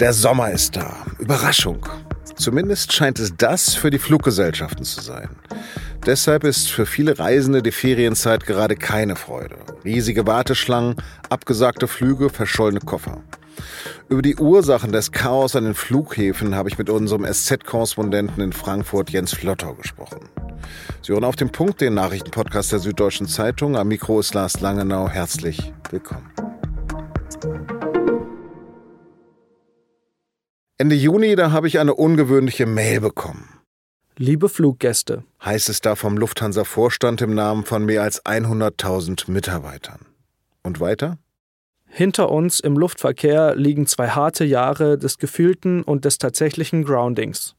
[0.00, 1.06] Der Sommer ist da.
[1.20, 1.86] Überraschung.
[2.34, 5.28] Zumindest scheint es das für die Fluggesellschaften zu sein.
[6.04, 9.56] Deshalb ist für viele Reisende die Ferienzeit gerade keine Freude.
[9.84, 10.96] Riesige Warteschlangen,
[11.30, 13.22] abgesagte Flüge, verschollene Koffer.
[14.08, 19.10] Über die Ursachen des Chaos an den Flughäfen habe ich mit unserem SZ-Korrespondenten in Frankfurt
[19.10, 20.28] Jens Flottau gesprochen.
[21.02, 23.76] Sie hören auf dem Punkt den Nachrichtenpodcast der Süddeutschen Zeitung.
[23.76, 25.08] Am Mikro ist Lars Langenau.
[25.08, 26.30] Herzlich willkommen.
[30.76, 33.60] Ende Juni, da habe ich eine ungewöhnliche Mail bekommen.
[34.16, 40.00] Liebe Fluggäste, heißt es da vom Lufthansa-Vorstand im Namen von mehr als 100.000 Mitarbeitern.
[40.64, 41.18] Und weiter?
[41.86, 47.54] Hinter uns im Luftverkehr liegen zwei harte Jahre des gefühlten und des tatsächlichen Groundings.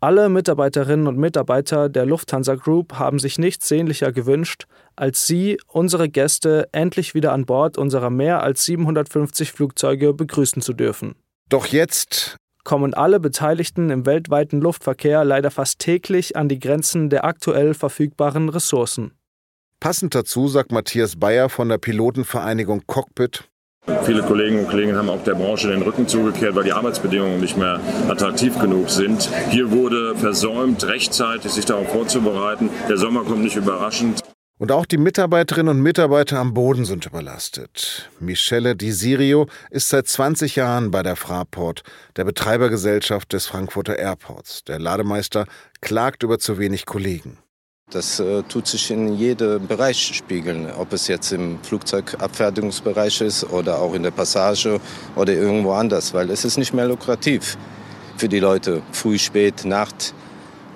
[0.00, 6.10] Alle Mitarbeiterinnen und Mitarbeiter der Lufthansa Group haben sich nichts sehnlicher gewünscht, als Sie, unsere
[6.10, 11.14] Gäste, endlich wieder an Bord unserer mehr als 750 Flugzeuge begrüßen zu dürfen.
[11.48, 12.36] Doch jetzt
[12.68, 18.50] kommen alle Beteiligten im weltweiten Luftverkehr leider fast täglich an die Grenzen der aktuell verfügbaren
[18.50, 19.12] Ressourcen.
[19.80, 23.48] Passend dazu sagt Matthias Bayer von der Pilotenvereinigung Cockpit,
[24.04, 27.56] Viele Kolleginnen und Kollegen haben auch der Branche den Rücken zugekehrt, weil die Arbeitsbedingungen nicht
[27.56, 29.30] mehr attraktiv genug sind.
[29.48, 32.68] Hier wurde versäumt, rechtzeitig sich darauf vorzubereiten.
[32.90, 34.22] Der Sommer kommt nicht überraschend.
[34.58, 38.10] Und auch die Mitarbeiterinnen und Mitarbeiter am Boden sind überlastet.
[38.18, 41.84] Michele Di Sirio ist seit 20 Jahren bei der Fraport,
[42.16, 44.64] der Betreibergesellschaft des Frankfurter Airports.
[44.64, 45.46] Der Lademeister
[45.80, 47.38] klagt über zu wenig Kollegen.
[47.90, 53.78] Das äh, tut sich in jedem Bereich spiegeln, ob es jetzt im Flugzeugabfertigungsbereich ist oder
[53.78, 54.80] auch in der Passage
[55.14, 57.56] oder irgendwo anders, weil es ist nicht mehr lukrativ
[58.16, 60.12] für die Leute, früh, spät, Nacht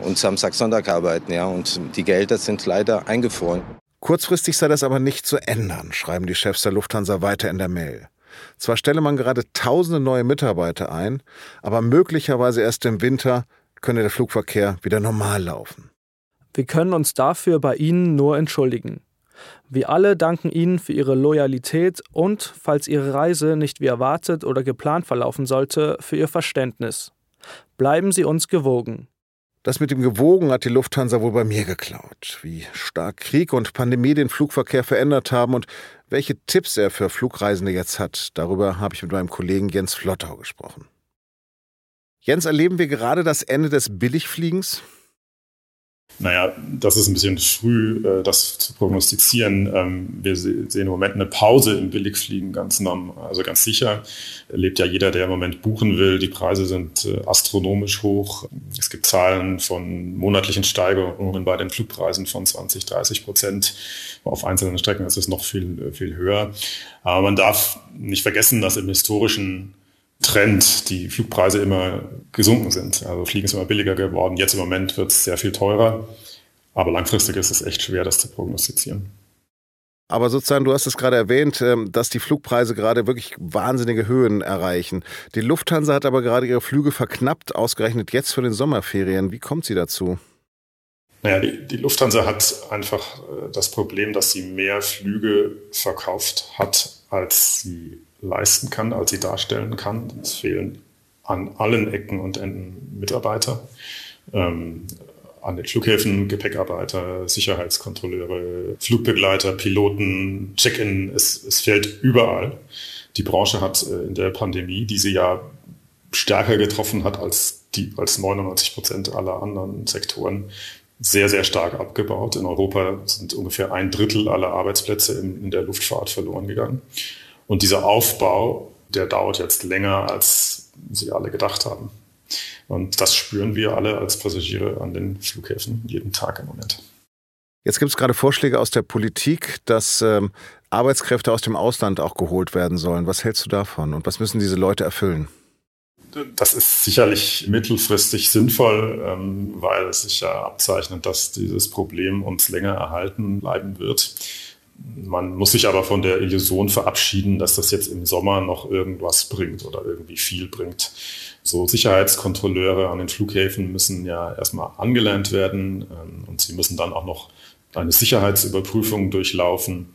[0.03, 1.33] und Samstag, Sonntag arbeiten.
[1.33, 3.63] Ja, und die Gelder sind leider eingefroren.
[4.01, 7.69] Kurzfristig sei das aber nicht zu ändern, schreiben die Chefs der Lufthansa weiter in der
[7.69, 8.09] Mail.
[8.59, 11.23] Zwar stelle man gerade tausende neue Mitarbeiter ein,
[11.63, 13.45] aber möglicherweise erst im Winter
[13.81, 15.91] könne der Flugverkehr wieder normal laufen.
[16.55, 19.01] Wir können uns dafür bei Ihnen nur entschuldigen.
[19.69, 24.63] Wir alle danken Ihnen für Ihre Loyalität und, falls Ihre Reise nicht wie erwartet oder
[24.63, 27.13] geplant verlaufen sollte, für Ihr Verständnis.
[27.77, 29.09] Bleiben Sie uns gewogen.
[29.63, 32.39] Das mit dem Gewogen hat die Lufthansa wohl bei mir geklaut.
[32.43, 35.67] Wie stark Krieg und Pandemie den Flugverkehr verändert haben und
[36.09, 40.37] welche Tipps er für Flugreisende jetzt hat, darüber habe ich mit meinem Kollegen Jens Flottau
[40.37, 40.89] gesprochen.
[42.21, 44.83] Jens, erleben wir gerade das Ende des Billigfliegens?
[46.19, 49.73] Naja, das ist ein bisschen früh, äh, das zu prognostizieren.
[49.75, 54.03] Ähm, wir sehen im Moment eine Pause im Billigfliegen ganz norm, also ganz sicher.
[54.49, 56.19] Erlebt ja jeder, der im Moment buchen will.
[56.19, 58.49] Die Preise sind äh, astronomisch hoch.
[58.79, 63.75] Es gibt Zahlen von monatlichen Steigerungen bei den Flugpreisen von 20, 30 Prozent.
[64.25, 66.53] Auf einzelnen Strecken ist es noch viel, äh, viel höher.
[67.03, 69.75] Aber man darf nicht vergessen, dass im historischen
[70.23, 72.03] Trend die Flugpreise immer
[72.33, 73.05] gesunken sind.
[73.05, 74.37] Also Fliegen ist immer billiger geworden.
[74.37, 76.09] Jetzt im Moment wird es sehr viel teurer.
[76.75, 79.11] Aber langfristig ist es echt schwer, das zu prognostizieren.
[80.09, 84.43] Aber sozusagen, du hast es gerade erwähnt, ähm, dass die Flugpreise gerade wirklich wahnsinnige Höhen
[84.43, 85.05] erreichen.
[85.35, 89.33] Die Lufthansa hat aber gerade ihre Flüge verknappt, ausgerechnet jetzt für den Sommerferien.
[89.33, 90.19] Wie kommt sie dazu?
[91.23, 96.91] Naja, die, die Lufthansa hat einfach äh, das Problem, dass sie mehr Flüge verkauft hat,
[97.09, 100.11] als sie leisten kann, als sie darstellen kann.
[100.23, 100.79] Es fehlen
[101.25, 103.69] an allen Ecken und Enden Mitarbeiter.
[104.33, 104.87] Ähm,
[105.43, 112.57] an den Flughäfen Gepäckarbeiter, Sicherheitskontrolleure, Flugbegleiter, Piloten, Check-in, es, es fehlt überall.
[113.17, 115.41] Die Branche hat äh, in der Pandemie, die sie ja
[116.13, 120.45] stärker getroffen hat als, die, als 99 Prozent aller anderen Sektoren,
[121.01, 122.37] sehr, sehr stark abgebaut.
[122.37, 126.83] In Europa sind ungefähr ein Drittel aller Arbeitsplätze in, in der Luftfahrt verloren gegangen.
[127.53, 131.91] Und dieser Aufbau, der dauert jetzt länger, als sie alle gedacht haben.
[132.67, 136.83] Und das spüren wir alle als Passagiere an den Flughäfen jeden Tag im Moment.
[137.63, 140.31] Jetzt gibt es gerade Vorschläge aus der Politik, dass ähm,
[140.71, 143.07] Arbeitskräfte aus dem Ausland auch geholt werden sollen.
[143.07, 145.29] Was hältst du davon und was müssen diese Leute erfüllen?
[146.37, 152.49] Das ist sicherlich mittelfristig sinnvoll, ähm, weil es sich ja abzeichnet, dass dieses Problem uns
[152.49, 154.15] länger erhalten bleiben wird.
[154.85, 159.29] Man muss sich aber von der Illusion verabschieden, dass das jetzt im Sommer noch irgendwas
[159.29, 160.93] bringt oder irgendwie viel bringt.
[161.43, 166.93] So Sicherheitskontrolleure an den Flughäfen müssen ja erstmal angelernt werden ähm, und sie müssen dann
[166.93, 167.31] auch noch
[167.75, 169.89] eine Sicherheitsüberprüfung durchlaufen.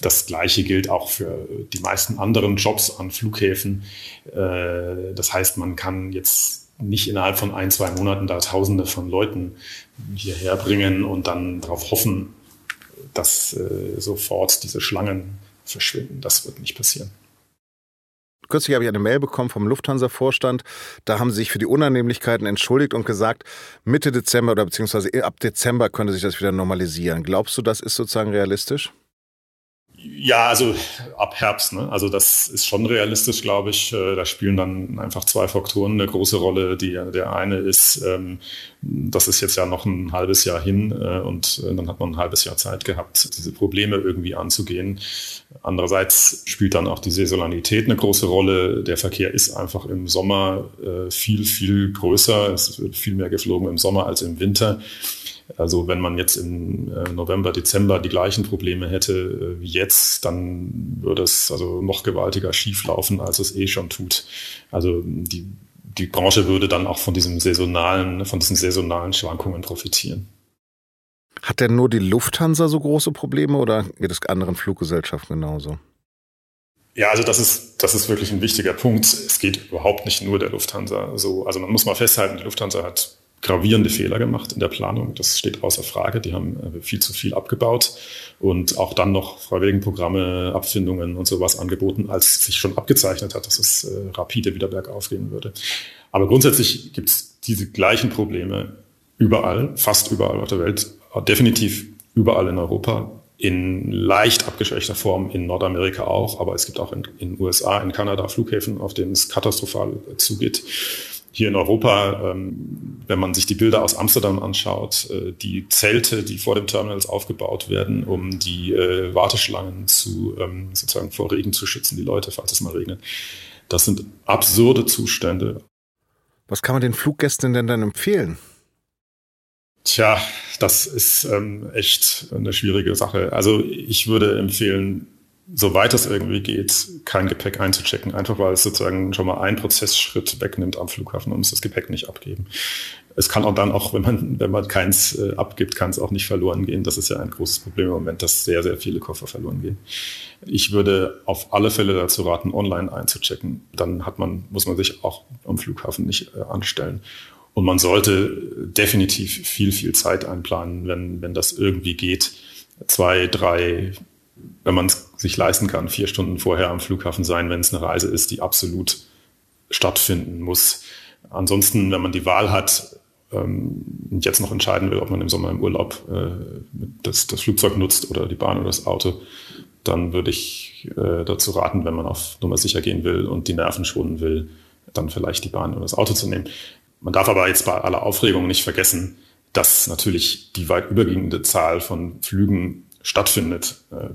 [0.00, 3.84] Das Gleiche gilt auch für die meisten anderen Jobs an Flughäfen.
[4.32, 9.10] Äh, das heißt, man kann jetzt nicht innerhalb von ein, zwei Monaten da Tausende von
[9.10, 9.56] Leuten
[10.14, 12.34] hierher bringen und dann darauf hoffen,
[13.14, 16.20] dass äh, sofort diese Schlangen verschwinden.
[16.20, 17.10] Das wird nicht passieren.
[18.48, 20.62] kürzlich habe ich eine Mail bekommen vom Lufthansa-Vorstand.
[21.04, 23.44] Da haben sie sich für die Unannehmlichkeiten entschuldigt und gesagt,
[23.84, 27.22] Mitte Dezember oder beziehungsweise ab Dezember könnte sich das wieder normalisieren.
[27.22, 28.92] Glaubst du, das ist sozusagen realistisch?
[30.02, 30.74] Ja, also
[31.18, 31.74] ab Herbst.
[31.74, 31.90] Ne?
[31.90, 33.92] Also das ist schon realistisch, glaube ich.
[33.92, 36.76] Äh, da spielen dann einfach zwei Faktoren eine große Rolle.
[36.78, 38.38] Die, der eine ist, ähm,
[38.80, 42.12] das ist jetzt ja noch ein halbes Jahr hin äh, und äh, dann hat man
[42.12, 45.00] ein halbes Jahr Zeit gehabt, diese Probleme irgendwie anzugehen.
[45.62, 48.82] Andererseits spielt dann auch die Saisonalität eine große Rolle.
[48.82, 50.70] Der Verkehr ist einfach im Sommer
[51.10, 52.52] viel, viel größer.
[52.52, 54.80] Es wird viel mehr geflogen im Sommer als im Winter.
[55.56, 60.24] Also wenn man jetzt im äh, November, Dezember die gleichen Probleme hätte äh, wie jetzt,
[60.24, 64.24] dann würde es also noch gewaltiger schieflaufen, als es eh schon tut.
[64.70, 65.46] Also die,
[65.82, 70.28] die Branche würde dann auch von diesem saisonalen, von diesen saisonalen Schwankungen profitieren.
[71.42, 75.78] Hat denn nur die Lufthansa so große Probleme oder geht es anderen Fluggesellschaften genauso?
[76.94, 79.06] Ja, also das ist, das ist wirklich ein wichtiger Punkt.
[79.06, 81.46] Es geht überhaupt nicht nur der Lufthansa so.
[81.46, 85.14] Also man muss mal festhalten, die Lufthansa hat gravierende Fehler gemacht in der Planung.
[85.14, 86.20] Das steht außer Frage.
[86.20, 87.94] Die haben äh, viel zu viel abgebaut
[88.38, 93.58] und auch dann noch Freiwilligenprogramme, Abfindungen und sowas angeboten, als sich schon abgezeichnet hat, dass
[93.58, 95.52] es äh, rapide wieder bergauf gehen würde.
[96.12, 98.76] Aber grundsätzlich gibt es diese gleichen Probleme
[99.16, 100.90] überall, fast überall auf der Welt,
[101.28, 106.92] definitiv überall in Europa, in leicht abgeschwächter Form in Nordamerika auch, aber es gibt auch
[106.92, 110.62] in den USA, in Kanada Flughäfen, auf denen es katastrophal zugeht
[111.32, 116.22] hier in Europa, ähm, wenn man sich die Bilder aus Amsterdam anschaut, äh, die Zelte,
[116.22, 121.52] die vor den Terminals aufgebaut werden, um die äh, Warteschlangen zu ähm, sozusagen vor Regen
[121.52, 123.00] zu schützen, die Leute, falls es mal regnet.
[123.68, 125.62] Das sind absurde Zustände.
[126.48, 128.36] Was kann man den Fluggästen denn dann empfehlen?
[129.84, 130.20] Tja,
[130.58, 133.32] das ist ähm, echt eine schwierige Sache.
[133.32, 135.06] Also ich würde empfehlen,
[135.54, 140.40] soweit es irgendwie geht, kein Gepäck einzuchecken, einfach weil es sozusagen schon mal einen Prozessschritt
[140.40, 142.46] wegnimmt am Flughafen und muss das Gepäck nicht abgeben.
[143.16, 146.10] Es kann auch dann auch, wenn man, wenn man keins äh, abgibt, kann es auch
[146.10, 146.84] nicht verloren gehen.
[146.84, 149.78] Das ist ja ein großes Problem im Moment, dass sehr, sehr viele Koffer verloren gehen.
[150.46, 153.62] Ich würde auf alle Fälle dazu raten, online einzuchecken.
[153.74, 157.00] Dann hat man, muss man sich auch am Flughafen nicht äh, anstellen.
[157.52, 162.32] Und man sollte definitiv viel, viel Zeit einplanen, wenn, wenn das irgendwie geht.
[162.86, 163.92] Zwei, drei,
[164.62, 167.82] wenn man es sich leisten kann, vier Stunden vorher am Flughafen sein, wenn es eine
[167.82, 169.00] Reise ist, die absolut
[169.70, 170.82] stattfinden muss.
[171.28, 172.96] Ansonsten, wenn man die Wahl hat
[173.30, 176.62] ähm, und jetzt noch entscheiden will, ob man im Sommer im Urlaub äh,
[177.02, 179.20] das, das Flugzeug nutzt oder die Bahn oder das Auto,
[179.84, 183.54] dann würde ich äh, dazu raten, wenn man auf Nummer sicher gehen will und die
[183.54, 184.48] Nerven schonen will,
[184.94, 186.48] dann vielleicht die Bahn oder das Auto zu nehmen.
[187.02, 189.18] Man darf aber jetzt bei aller Aufregung nicht vergessen,
[189.52, 193.82] dass natürlich die weit überwiegende Zahl von Flügen stattfindet.
[193.90, 194.10] Äh,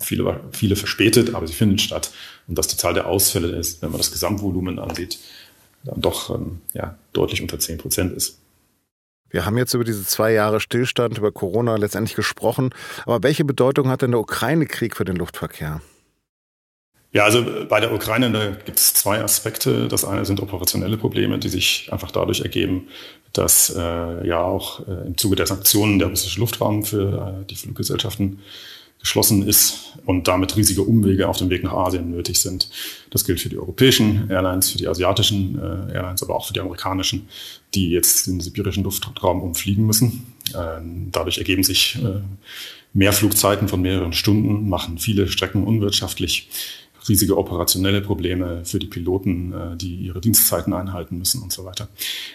[0.00, 2.10] viele, viele verspätet, aber sie finden statt.
[2.46, 5.18] Und dass die Zahl der Ausfälle ist, wenn man das Gesamtvolumen ansieht,
[5.84, 8.38] dann doch ähm, ja, deutlich unter 10 Prozent ist.
[9.30, 12.70] Wir haben jetzt über diese zwei Jahre Stillstand, über Corona letztendlich gesprochen.
[13.04, 15.82] Aber welche Bedeutung hat denn der Ukraine-Krieg für den Luftverkehr?
[17.12, 19.88] Ja, also bei der Ukraine gibt es zwei Aspekte.
[19.88, 22.88] Das eine sind operationelle Probleme, die sich einfach dadurch ergeben,
[23.32, 27.56] dass äh, ja auch äh, im Zuge der Sanktionen der russische Luftraum für äh, die
[27.56, 28.40] Fluggesellschaften
[28.98, 32.68] geschlossen ist und damit riesige Umwege auf dem Weg nach Asien nötig sind.
[33.10, 36.60] Das gilt für die europäischen Airlines, für die asiatischen äh, Airlines, aber auch für die
[36.60, 37.28] amerikanischen,
[37.74, 40.32] die jetzt den sibirischen Luftraum umfliegen müssen.
[40.54, 40.80] Äh,
[41.12, 42.20] dadurch ergeben sich äh,
[42.92, 46.48] mehr Flugzeiten von mehreren Stunden, machen viele Strecken unwirtschaftlich,
[47.08, 51.88] riesige operationelle Probleme für die Piloten, äh, die ihre Dienstzeiten einhalten müssen und so weiter.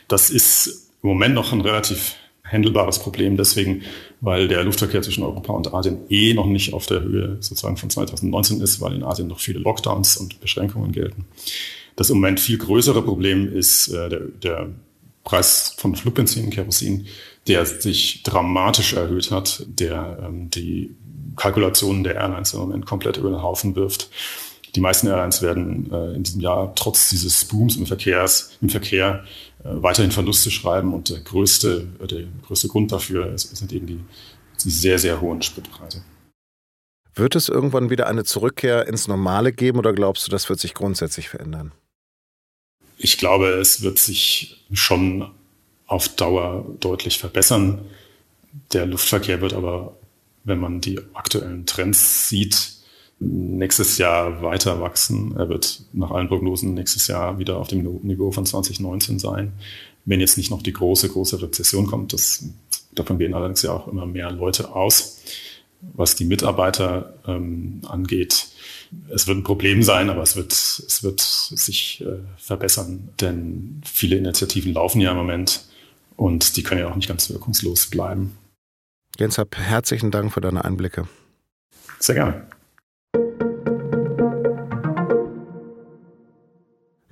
[0.08, 3.84] Das ist im Moment noch ein relativ handelbares Problem deswegen,
[4.22, 7.90] weil der Luftverkehr zwischen Europa und Asien eh noch nicht auf der Höhe sozusagen von
[7.90, 11.26] 2019 ist, weil in Asien noch viele Lockdowns und Beschränkungen gelten.
[11.96, 14.70] Das im Moment viel größere Problem ist äh, der, der
[15.24, 17.08] Preis von Flugbenzin, Kerosin,
[17.48, 20.96] der sich dramatisch erhöht hat, der ähm, die
[21.36, 24.10] Kalkulationen der Airlines im Moment komplett über den Haufen wirft.
[24.76, 29.24] Die meisten Airlines werden äh, in diesem Jahr trotz dieses Booms im, Verkehrs, im Verkehr
[29.64, 34.00] weiterhin Verluste schreiben und der größte, äh, der größte Grund dafür sind eben die,
[34.64, 36.04] die sehr, sehr hohen Spritpreise.
[37.16, 40.74] Wird es irgendwann wieder eine Zurückkehr ins Normale geben oder glaubst du, das wird sich
[40.74, 41.72] grundsätzlich verändern?
[42.98, 45.30] Ich glaube, es wird sich schon
[45.86, 47.86] auf Dauer deutlich verbessern.
[48.72, 49.96] Der Luftverkehr wird aber,
[50.44, 52.73] wenn man die aktuellen Trends sieht,
[53.24, 55.36] nächstes Jahr weiter wachsen.
[55.38, 59.54] Er wird nach allen Prognosen nächstes Jahr wieder auf dem Niveau von 2019 sein,
[60.06, 62.14] wenn jetzt nicht noch die große, große Rezession kommt.
[62.14, 62.46] Das,
[62.94, 65.22] davon gehen allerdings ja auch immer mehr Leute aus.
[65.94, 68.48] was die Mitarbeiter ähm, angeht.
[69.10, 74.16] Es wird ein Problem sein, aber es wird, es wird sich äh, verbessern, denn viele
[74.16, 75.66] Initiativen laufen ja im Moment
[76.16, 78.38] und die können ja auch nicht ganz wirkungslos bleiben.
[79.20, 81.08] Jens, hab herzlichen Dank für deine Einblicke.
[82.00, 82.48] Sehr gerne.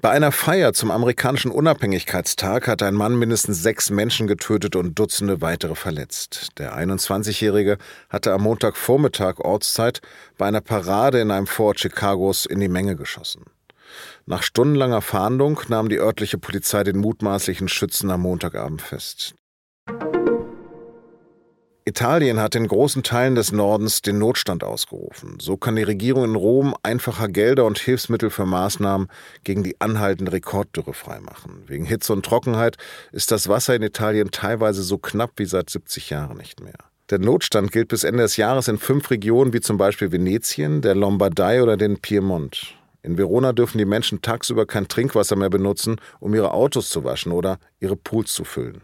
[0.02, 5.42] Bei einer Feier zum amerikanischen Unabhängigkeitstag hat ein Mann mindestens sechs Menschen getötet und Dutzende
[5.42, 6.58] weitere verletzt.
[6.58, 7.78] Der 21-Jährige
[8.10, 10.02] hatte am Montagvormittag Ortszeit
[10.40, 13.46] bei einer Parade in einem Vorort Chicagos in die Menge geschossen.
[14.26, 19.36] Nach stundenlanger Fahndung nahm die örtliche Polizei den mutmaßlichen Schützen am Montagabend fest.
[21.84, 25.40] Italien hat in großen Teilen des Nordens den Notstand ausgerufen.
[25.40, 29.08] So kann die Regierung in Rom einfacher Gelder und Hilfsmittel für Maßnahmen
[29.44, 31.64] gegen die anhaltende Rekorddürre freimachen.
[31.66, 32.78] Wegen Hitze und Trockenheit
[33.12, 36.78] ist das Wasser in Italien teilweise so knapp wie seit 70 Jahren nicht mehr.
[37.10, 40.94] Der Notstand gilt bis Ende des Jahres in fünf Regionen wie zum Beispiel Venetien, der
[40.94, 42.76] Lombardei oder den Piemont.
[43.02, 47.32] In Verona dürfen die Menschen tagsüber kein Trinkwasser mehr benutzen, um ihre Autos zu waschen
[47.32, 48.82] oder ihre Pools zu füllen.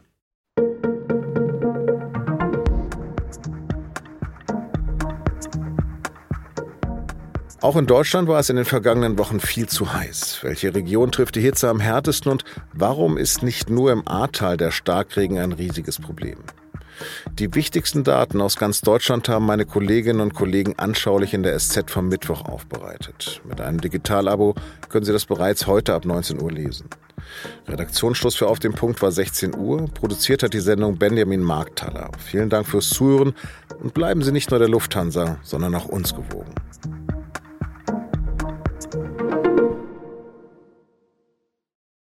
[7.60, 10.40] Auch in Deutschland war es in den vergangenen Wochen viel zu heiß.
[10.44, 14.70] Welche Region trifft die Hitze am härtesten und warum ist nicht nur im Ahrtal der
[14.70, 16.38] Starkregen ein riesiges Problem?
[17.34, 21.90] Die wichtigsten Daten aus ganz Deutschland haben meine Kolleginnen und Kollegen anschaulich in der SZ
[21.90, 23.42] vom Mittwoch aufbereitet.
[23.44, 24.54] Mit einem Digitalabo
[24.90, 26.88] können Sie das bereits heute ab 19 Uhr lesen.
[27.68, 29.88] Redaktionsschluss für Auf dem Punkt war 16 Uhr.
[29.94, 32.12] Produziert hat die Sendung Benjamin Markthaler.
[32.24, 33.34] Vielen Dank fürs Zuhören
[33.82, 36.54] und bleiben Sie nicht nur der Lufthansa, sondern auch uns gewogen.